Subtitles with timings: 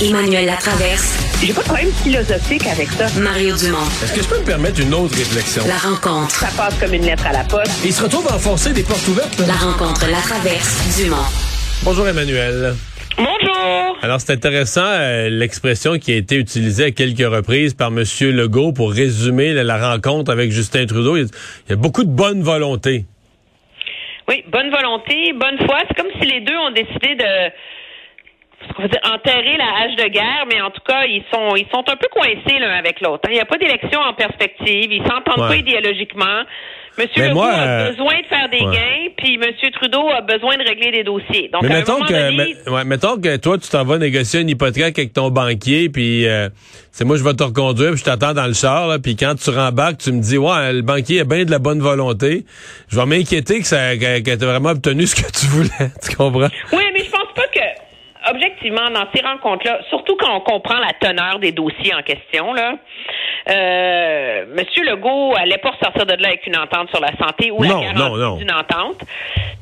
[0.00, 1.18] Emmanuel Latraverse.
[1.42, 3.06] J'ai pas de problème philosophique avec ça.
[3.20, 3.82] Mario Dumont.
[4.00, 5.64] Est-ce que je peux me permettre une autre réflexion?
[5.66, 6.30] La rencontre.
[6.36, 7.84] Ça passe comme une lettre à la poste.
[7.84, 9.36] Il se retrouve à enfoncer des portes ouvertes.
[9.40, 11.16] La rencontre, la traverse, Dumont.
[11.82, 12.74] Bonjour Emmanuel.
[13.16, 13.98] Bonjour.
[14.00, 18.04] Alors c'est intéressant euh, l'expression qui a été utilisée à quelques reprises par M.
[18.20, 21.16] Legault pour résumer la, la rencontre avec Justin Trudeau.
[21.16, 21.28] Il y, a,
[21.66, 23.04] il y a beaucoup de bonne volonté.
[24.28, 25.78] Oui, bonne volonté, bonne foi.
[25.88, 27.50] C'est comme si les deux ont décidé de
[28.78, 31.66] on va dire, enterrer la hache de guerre, mais en tout cas, ils sont ils
[31.72, 33.22] sont un peu coincés l'un avec l'autre.
[33.26, 33.30] hein.
[33.30, 35.48] Il n'y a pas d'élection en perspective, ils s'entendent Ouais.
[35.48, 36.42] pas idéologiquement.
[36.98, 38.74] Monsieur Legault moi, a euh, besoin de faire des ouais.
[38.74, 41.48] gains, puis Monsieur Trudeau a besoin de régler des dossiers.
[41.52, 44.48] Donc, Mais à mettons que, donné, ouais, mettons que toi, tu t'en vas négocier une
[44.48, 46.48] hypothèque avec ton banquier, puis euh,
[46.90, 49.36] c'est moi, je vais te reconduire, puis je t'attends dans le char, là, puis quand
[49.36, 52.44] tu rembarques, tu me dis, ouais, le banquier a bien de la bonne volonté.
[52.88, 55.68] Je vais m'inquiéter que ça, que, que vraiment obtenu ce que tu voulais.
[56.02, 56.48] Tu comprends?
[56.72, 57.60] Oui, mais je pense pas que,
[58.30, 62.74] objectivement, dans ces rencontres-là, surtout quand on comprend la teneur des dossiers en question, là,
[63.50, 67.64] euh, Monsieur Legault allait pas ressortir de là avec une entente sur la santé ou
[67.64, 68.36] Non, la garantie non, non.
[68.36, 69.00] d'une entente.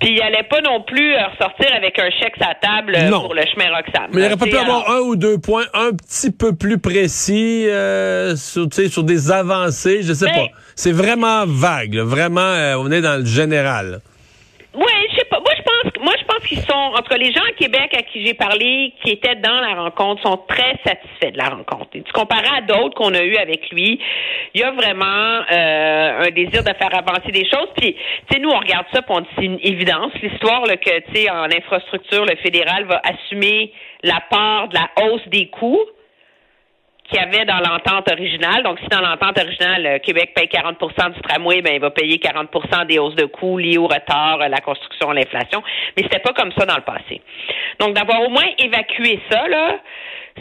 [0.01, 3.21] Puis il allait pas non plus euh, ressortir avec un chèque la table euh, Non.
[3.23, 4.09] pour le chemin Roxham.
[4.13, 7.67] Mais il aurait pas pu avoir un ou deux points un petit peu plus précis
[7.69, 10.53] euh, sur, sur des avancées, je sais Mais- pas.
[10.75, 12.05] C'est vraiment vague, là.
[12.05, 14.01] vraiment, euh, on est dans le général.
[14.75, 15.39] Oui, je sais pas.
[15.41, 18.35] Moi, je pense, qu'ils sont, en tout cas, les gens à Québec à qui j'ai
[18.35, 21.89] parlé, qui étaient dans la rencontre, sont très satisfaits de la rencontre.
[21.95, 24.01] Et tu comparais à d'autres qu'on a eu avec lui,
[24.55, 27.69] il y a vraiment euh, un désir de faire avancer des choses.
[27.77, 30.13] Puis, tu sais, nous, on regarde ça, dit c'est une évidence.
[30.23, 33.73] L'histoire que, tu sais, en infrastructure, le fédéral va assumer
[34.03, 35.81] la part de la hausse des coûts
[37.09, 38.63] qu'il y avait dans l'entente originale.
[38.63, 42.19] Donc, si dans l'entente originale, euh, Québec paye 40% du tramway, ben, il va payer
[42.19, 45.63] 40% des hausses de coûts liées au retard, à la construction, l'inflation.
[45.97, 47.21] Mais c'était pas comme ça dans le passé.
[47.81, 49.79] Donc, d'avoir au moins évacué ça, là,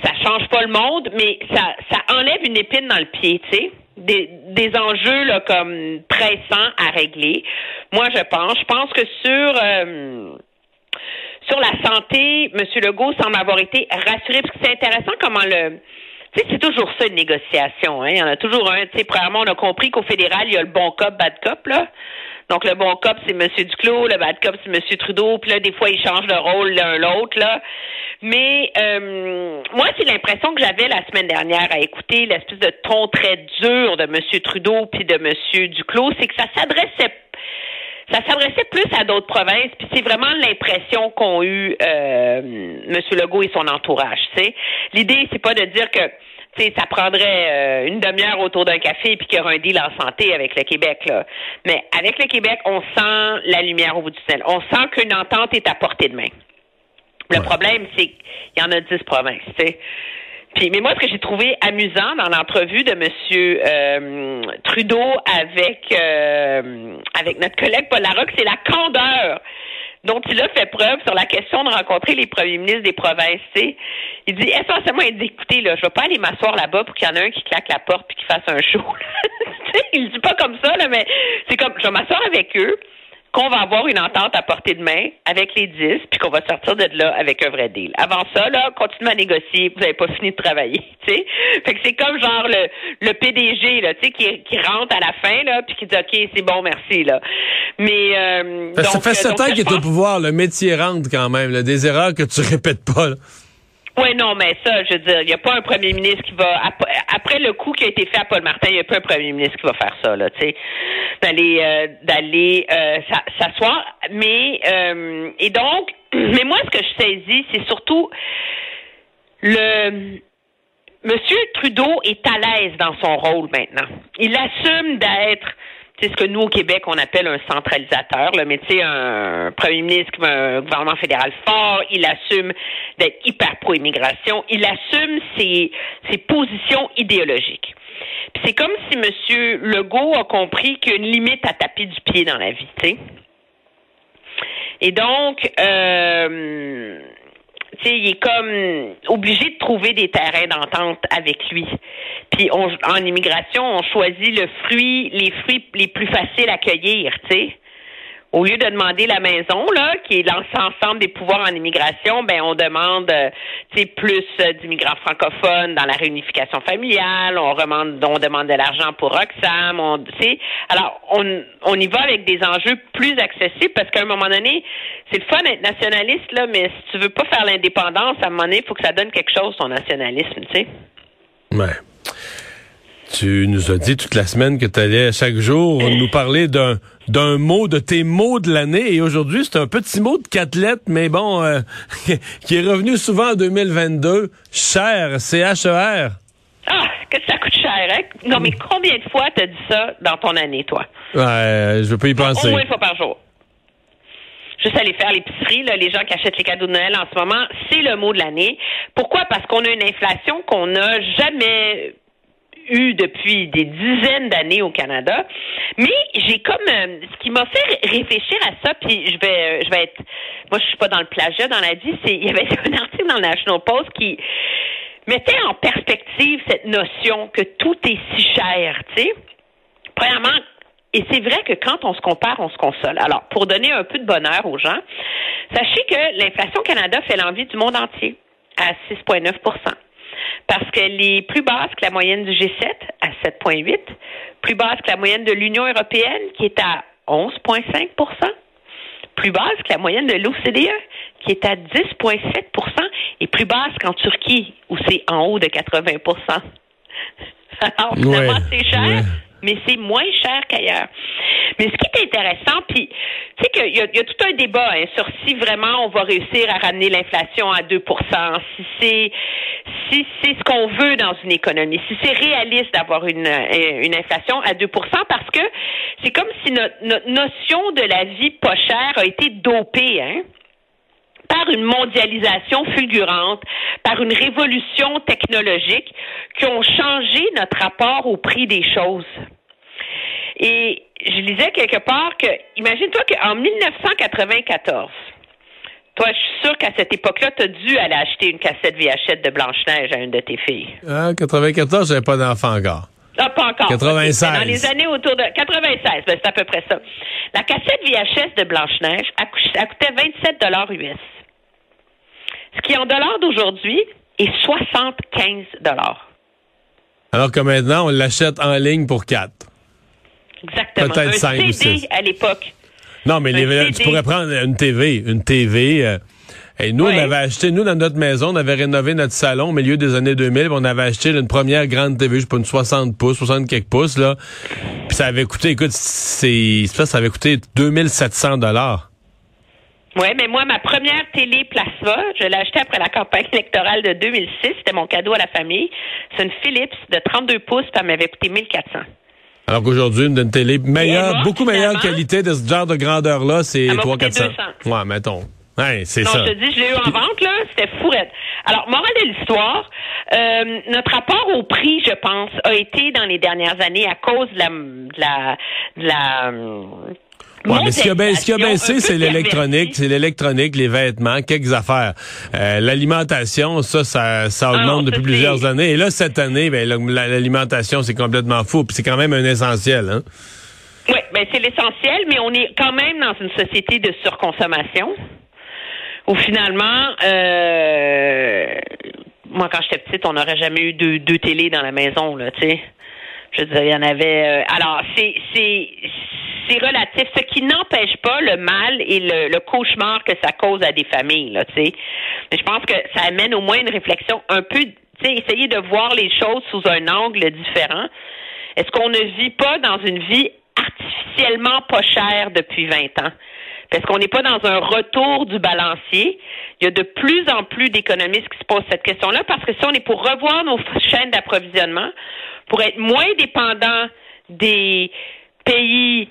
[0.04, 3.58] ça change pas le monde, mais ça, ça enlève une épine dans le pied, tu
[3.58, 3.72] sais.
[3.98, 7.46] Des, des enjeux là, comme pressants à régler.
[7.94, 8.60] Moi, je pense.
[8.60, 10.36] Je pense que sur euh,
[11.48, 12.60] sur la santé, M.
[12.84, 15.80] Legault semble avoir été rassuré, parce que c'est intéressant comment le...
[16.36, 18.04] Tu sais, c'est toujours ça, une négociation.
[18.04, 18.10] Hein?
[18.10, 18.86] Il y en a toujours un.
[18.88, 21.34] Tu sais, premièrement, on a compris qu'au fédéral, il y a le bon cop, bad
[21.44, 21.88] cop, là.
[22.50, 23.48] Donc, le bon cop, c'est M.
[23.58, 24.98] Duclos, le bad cop, c'est M.
[25.00, 27.62] Trudeau, puis là, des fois, ils changent de rôle l'un l'autre, là.
[28.22, 33.08] Mais euh, moi, c'est l'impression que j'avais la semaine dernière à écouter l'espèce de ton
[33.08, 34.42] très dur de M.
[34.42, 35.68] Trudeau puis de M.
[35.70, 37.14] Duclos, c'est que ça s'adressait
[38.12, 43.00] ça s'adressait plus à d'autres provinces, puis c'est vraiment l'impression qu'ont eu euh, M.
[43.12, 44.20] Legault et son entourage.
[44.36, 44.56] Tu sais,
[44.94, 46.02] l'idée c'est pas de dire que
[46.58, 49.58] tu sais, ça prendrait euh, une demi-heure autour d'un café puis qu'il y aura un
[49.58, 51.26] deal en santé avec le Québec là.
[51.66, 54.42] Mais avec le Québec, on sent la lumière au bout du tunnel.
[54.48, 56.28] On sent qu'une entente est à portée de main.
[57.30, 57.44] Le Ouais.
[57.44, 58.16] problème, c'est qu'il
[58.60, 59.42] y en a dix provinces.
[59.60, 59.80] Tu sais.
[60.62, 65.04] Mais moi, ce que j'ai trouvé amusant dans l'entrevue de Monsieur euh, Trudeau
[65.40, 69.42] avec euh, avec notre collègue Paul Larocque, c'est la candeur
[70.06, 73.42] dont il a fait preuve sur la question de rencontrer les premiers ministres des provinces.
[73.56, 73.76] sais.
[74.28, 77.08] Il dit essentiellement, il dit écoutez là, je vais pas aller m'asseoir là-bas pour qu'il
[77.08, 78.84] y en ait un qui claque la porte puis qui fasse un show.
[79.94, 81.06] Il dit pas comme ça là, mais
[81.50, 82.80] c'est comme je vais m'asseoir avec eux
[83.36, 86.40] qu'on va avoir une entente à portée de main avec les 10, puis qu'on va
[86.50, 87.92] sortir de là avec un vrai deal.
[87.98, 91.26] Avant ça, là, continuez à négocier, vous n'avez pas fini de travailler, tu sais.
[91.66, 92.70] Fait que c'est comme genre le,
[93.06, 95.96] le PDG, là, tu sais, qui, qui rentre à la fin, là, puis qui dit,
[95.96, 97.20] OK, c'est bon, merci, là.
[97.78, 100.32] Mais, euh, Ça, ça donc, fait euh, sept donc, ans qu'il est au pouvoir, le
[100.32, 103.10] métier rentre quand même, là, des erreurs que tu répètes pas.
[103.10, 103.16] là.
[103.98, 106.34] Oui, non, mais ça, je veux dire, il n'y a pas un premier ministre qui
[106.34, 106.62] va
[107.16, 109.02] après le coup qui a été fait à Paul Martin, il n'y a pas un
[109.02, 110.56] premier ministre qui va faire ça, là, tu sais,
[111.22, 113.86] d'aller euh, d'aller euh, s'a- s'asseoir.
[114.12, 118.10] Mais euh, et donc, mais moi, ce que je saisis, c'est surtout
[119.42, 120.20] le
[121.04, 123.88] Monsieur Trudeau est à l'aise dans son rôle maintenant.
[124.20, 125.48] Il assume d'être
[126.02, 130.12] c'est ce que nous au Québec on appelle un centralisateur, là, mais un premier ministre
[130.12, 132.52] qui un gouvernement fédéral fort, il assume
[132.98, 135.72] d'être hyper pro-immigration, il assume ses,
[136.10, 137.76] ses positions idéologiques.
[138.44, 142.02] C'est comme si Monsieur Legault a compris qu'il y a une limite à taper du
[142.02, 142.68] pied dans la vie.
[144.82, 147.00] Et donc, euh,
[147.84, 151.66] sais, il est comme obligé de trouver des terrains d'entente avec lui.
[152.32, 157.14] Puis on, en immigration, on choisit le fruit, les fruits les plus faciles à cueillir,
[157.30, 157.52] tu
[158.36, 162.42] au lieu de demander la maison, là, qui est l'ensemble des pouvoirs en immigration, ben
[162.42, 163.30] on demande euh,
[163.96, 170.04] plus euh, d'immigrants francophones dans la réunification familiale, on demande, de l'argent pour Roxham, on,
[170.68, 174.66] alors on, on y va avec des enjeux plus accessibles parce qu'à un moment donné,
[175.10, 178.32] c'est le fun d'être nationaliste, là, mais si tu veux pas faire l'indépendance, à un
[178.32, 180.68] moment donné, il faut que ça donne quelque chose, ton nationalisme, tu sais.
[181.54, 181.95] Ouais.
[183.18, 186.80] Tu nous as dit toute la semaine que tu allais chaque jour nous parler d'un
[187.08, 188.94] d'un mot, de tes mots de l'année.
[188.94, 191.62] Et aujourd'hui, c'est un petit mot de quatre lettres, mais bon, euh,
[192.46, 194.32] qui est revenu souvent en 2022.
[194.52, 196.12] Cher, C-H-E-R.
[196.68, 198.02] Ah, que ça coûte cher, hein?
[198.26, 200.86] Non, mais combien de fois t'as dit ça dans ton année, toi?
[201.14, 202.50] Ouais, je peux y penser.
[202.50, 203.18] Au moins une fois par jour.
[204.62, 207.18] Juste aller faire l'épicerie, là, les gens qui achètent les cadeaux de Noël en ce
[207.18, 208.58] moment, c'est le mot de l'année.
[208.94, 209.22] Pourquoi?
[209.30, 211.96] Parce qu'on a une inflation qu'on n'a jamais
[212.70, 215.26] eu depuis des dizaines d'années au Canada.
[215.78, 219.62] Mais j'ai comme euh, ce qui m'a fait réfléchir à ça, puis je vais euh,
[219.66, 220.02] je vais être
[220.52, 222.74] moi je suis pas dans le plagiat dans la vie, c'est il y avait un
[222.74, 224.18] article dans le National Post qui
[225.08, 229.16] mettait en perspective cette notion que tout est si cher, tu sais.
[229.96, 230.40] Premièrement,
[230.94, 232.98] et c'est vrai que quand on se compare, on se console.
[233.00, 234.80] Alors, pour donner un peu de bonheur aux gens,
[235.54, 238.18] sachez que l'inflation Canada fait l'envie du monde entier
[238.58, 239.40] à 6,9
[240.48, 242.72] parce qu'elle est plus basse que la moyenne du G7
[243.02, 243.80] à 7,8,
[244.42, 248.32] plus basse que la moyenne de l'Union européenne qui est à 11,5%
[249.16, 250.70] plus basse que la moyenne de l'OCDE
[251.22, 252.20] qui est à 10,7%
[253.22, 256.00] et plus basse qu'en Turquie où c'est en haut de 80%
[257.62, 259.04] Alors, finalement, c'est cher
[259.46, 260.88] mais c'est moins cher qu'ailleurs.
[261.60, 262.90] Mais ce qui est intéressant, puis
[263.38, 266.48] tu sais qu'il y, a tout un débat hein, sur si vraiment on va réussir
[266.50, 269.12] à ramener l'inflation à 2% si c'est
[269.90, 273.96] si c'est ce qu'on veut dans une économie, si c'est réaliste d'avoir une, euh, une
[273.96, 274.68] inflation à 2%
[275.08, 275.42] parce que
[276.04, 280.24] c'est comme si notre, notre notion de la vie pas chère a été dopée, hein?
[281.28, 283.42] par une mondialisation fulgurante,
[283.84, 285.94] par une révolution technologique
[286.38, 289.06] qui ont changé notre rapport au prix des choses.
[290.48, 294.90] Et je lisais quelque part que, imagine-toi qu'en 1994,
[295.96, 299.24] toi, je suis sûre qu'à cette époque-là, tu as dû aller acheter une cassette VHS
[299.24, 300.68] de Blanche-Neige à une de tes filles.
[300.88, 302.90] Ah, 94, j'avais pas d'enfant encore.
[303.18, 303.70] Ah, pas encore.
[303.70, 304.34] 96.
[304.40, 306.80] Dans les années autour de 96, ben, c'est à peu près ça.
[307.34, 311.00] La cassette VHS de Blanche-Neige, elle coûtait 27 dollars US.
[312.56, 313.82] Ce qui, en dollars d'aujourd'hui,
[314.20, 316.08] est 75 dollars.
[317.14, 319.32] Alors que maintenant, on l'achète en ligne pour 4.
[320.50, 320.90] Exactement.
[320.90, 322.54] Peut-être un CD à l'époque.
[323.06, 323.34] Non, mais
[323.72, 325.86] tu pourrais prendre une TV, une TV.
[325.86, 325.98] Euh,
[326.60, 329.52] et nous, on avait acheté, nous, dans notre maison, on avait rénové notre salon au
[329.52, 332.46] milieu des années 2000, on avait acheté une première grande TV, je sais pas, une
[332.46, 334.16] 60 pouces, 60 quelques pouces, là.
[334.88, 338.90] Puis ça avait coûté, écoute, c'est, ça, ça avait coûté 2700 dollars.
[339.98, 343.94] Oui, mais moi, ma première télé plasma, je l'ai achetée après la campagne électorale de
[343.94, 344.30] 2006.
[344.58, 345.70] C'était mon cadeau à la famille.
[346.16, 348.80] C'est une Philips de 32 pouces, puis elle m'avait coûté 1400.
[349.48, 354.32] Alors qu'aujourd'hui, une, télé meilleure, beaucoup meilleure qualité de ce genre de grandeur-là, c'est 300-400.
[354.66, 355.24] Ouais, mettons.
[355.58, 356.20] Ouais, c'est ça.
[356.20, 358.10] Non, je te dis, je l'ai eu en vente, là, c'était fourrette.
[358.46, 359.70] Alors, morale de l'histoire,
[360.14, 364.30] euh, notre rapport au prix, je pense, a été dans les dernières années à cause
[364.32, 365.38] de la, de la,
[365.78, 366.32] de la
[367.46, 367.82] Ouais, mais ce
[368.26, 371.94] qui a, baissé, c'est l'électronique, c'est l'électronique, les vêtements, quelques affaires.
[372.34, 375.72] Euh, l'alimentation, ça, ça, ça ah augmente depuis plusieurs années.
[375.72, 378.64] Et là, cette année, ben, l'alimentation, c'est complètement fou.
[378.64, 380.04] Puis c'est quand même un essentiel, hein?
[380.88, 384.94] Oui, ben c'est l'essentiel, mais on est quand même dans une société de surconsommation
[386.08, 388.46] où finalement, euh,
[389.32, 392.30] moi quand j'étais petite, on n'aurait jamais eu deux, deux télés dans la maison, là,
[392.32, 392.60] tu sais.
[393.36, 394.28] Je veux dire, il y en avait.
[394.28, 395.14] Euh, alors, c'est
[396.48, 400.72] c'est relatif, ce qui n'empêche pas le mal et le, cauchemar que ça cause à
[400.72, 401.74] des familles, là, tu sais.
[402.32, 404.60] Mais je pense que ça amène au moins une réflexion un peu,
[405.04, 407.88] essayer de voir les choses sous un angle différent.
[408.56, 413.12] Est-ce qu'on ne vit pas dans une vie artificiellement pas chère depuis 20 ans?
[413.72, 416.20] Parce qu'on n'est pas dans un retour du balancier?
[416.62, 419.54] Il y a de plus en plus d'économistes qui se posent cette question-là parce que
[419.54, 421.90] si on est pour revoir nos chaînes d'approvisionnement,
[422.48, 423.88] pour être moins dépendant
[424.30, 424.92] des
[425.44, 426.10] pays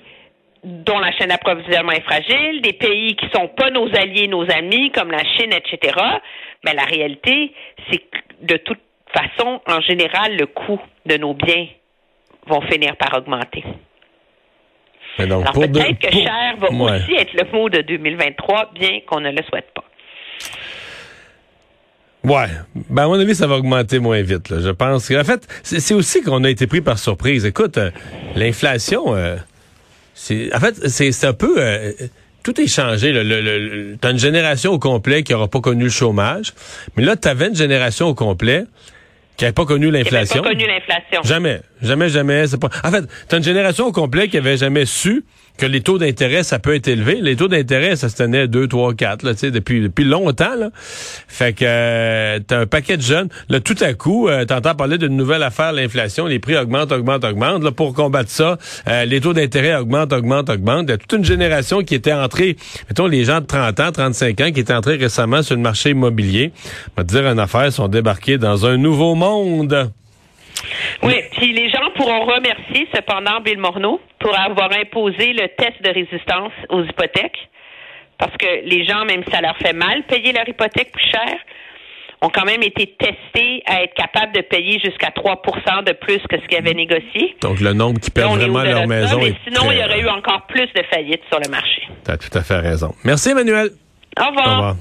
[0.63, 4.91] dont la chaîne d'approvisionnement est fragile, des pays qui sont pas nos alliés, nos amis,
[4.91, 5.95] comme la Chine, etc.
[6.63, 7.53] Mais la réalité,
[7.89, 8.79] c'est que de toute
[9.13, 11.67] façon, en général, le coût de nos biens
[12.47, 13.63] vont finir par augmenter.
[15.17, 19.43] Alors peut-être que cher va aussi être le mot de 2023, bien qu'on ne le
[19.43, 19.83] souhaite pas.
[22.25, 22.47] Ouais.
[22.89, 24.49] Ben, à mon avis, ça va augmenter moins vite.
[24.49, 24.59] Là.
[24.59, 27.45] Je pense En fait, c'est aussi qu'on a été pris par surprise.
[27.45, 27.91] Écoute, euh,
[28.35, 29.15] l'inflation...
[29.15, 29.37] Euh,
[30.13, 31.55] c'est en fait, c'est un peu...
[31.57, 31.91] Euh,
[32.41, 33.11] tout est changé.
[33.11, 36.53] Le, le, t'as une génération au complet qui n'aura pas connu le chômage,
[36.95, 38.65] mais là, tu avais une génération au complet
[39.35, 40.43] qui n'avait pas connu l'inflation.
[41.23, 42.45] Jamais, jamais, jamais.
[42.61, 42.69] Pas.
[42.83, 45.25] En fait, t'as une génération au complet qui avait jamais su
[45.57, 47.19] que les taux d'intérêt, ça peut être élevé.
[47.21, 50.55] Les taux d'intérêt, ça se tenait 2, 3, 4, là, depuis, depuis longtemps.
[50.55, 50.69] Là.
[51.27, 53.29] Fait que euh, t'as un paquet de jeunes.
[53.49, 57.23] Là, tout à coup, euh, t'entends parler d'une nouvelle affaire, l'inflation, les prix augmentent, augmentent,
[57.23, 57.63] augmentent.
[57.63, 58.57] Là, pour combattre ça,
[58.87, 60.85] euh, les taux d'intérêt augmentent, augmentent, augmentent.
[60.87, 62.57] Il y a toute une génération qui était entrée,
[62.89, 65.91] mettons les gens de 30 ans, 35 ans, qui étaient entrés récemment sur le marché
[65.91, 66.51] immobilier.
[66.97, 69.91] On va dire une affaire, sont débarqués dans un nouveau monde.
[71.03, 75.89] Oui, puis les gens pourront remercier cependant Bill Morneau pour avoir imposé le test de
[75.89, 77.49] résistance aux hypothèques.
[78.17, 81.35] Parce que les gens, même si ça leur fait mal payer leur hypothèque plus cher,
[82.21, 86.39] ont quand même été testés à être capables de payer jusqu'à 3% de plus que
[86.39, 87.35] ce qu'ils avaient négocié.
[87.41, 90.45] Donc, le nombre qui perdent vraiment leur maison mais Sinon, il y aurait eu encore
[90.47, 91.83] plus de faillites sur le marché.
[92.05, 92.93] Tu as tout à fait raison.
[93.03, 93.69] Merci, Emmanuel.
[94.19, 94.47] Au revoir.
[94.47, 94.75] Au revoir.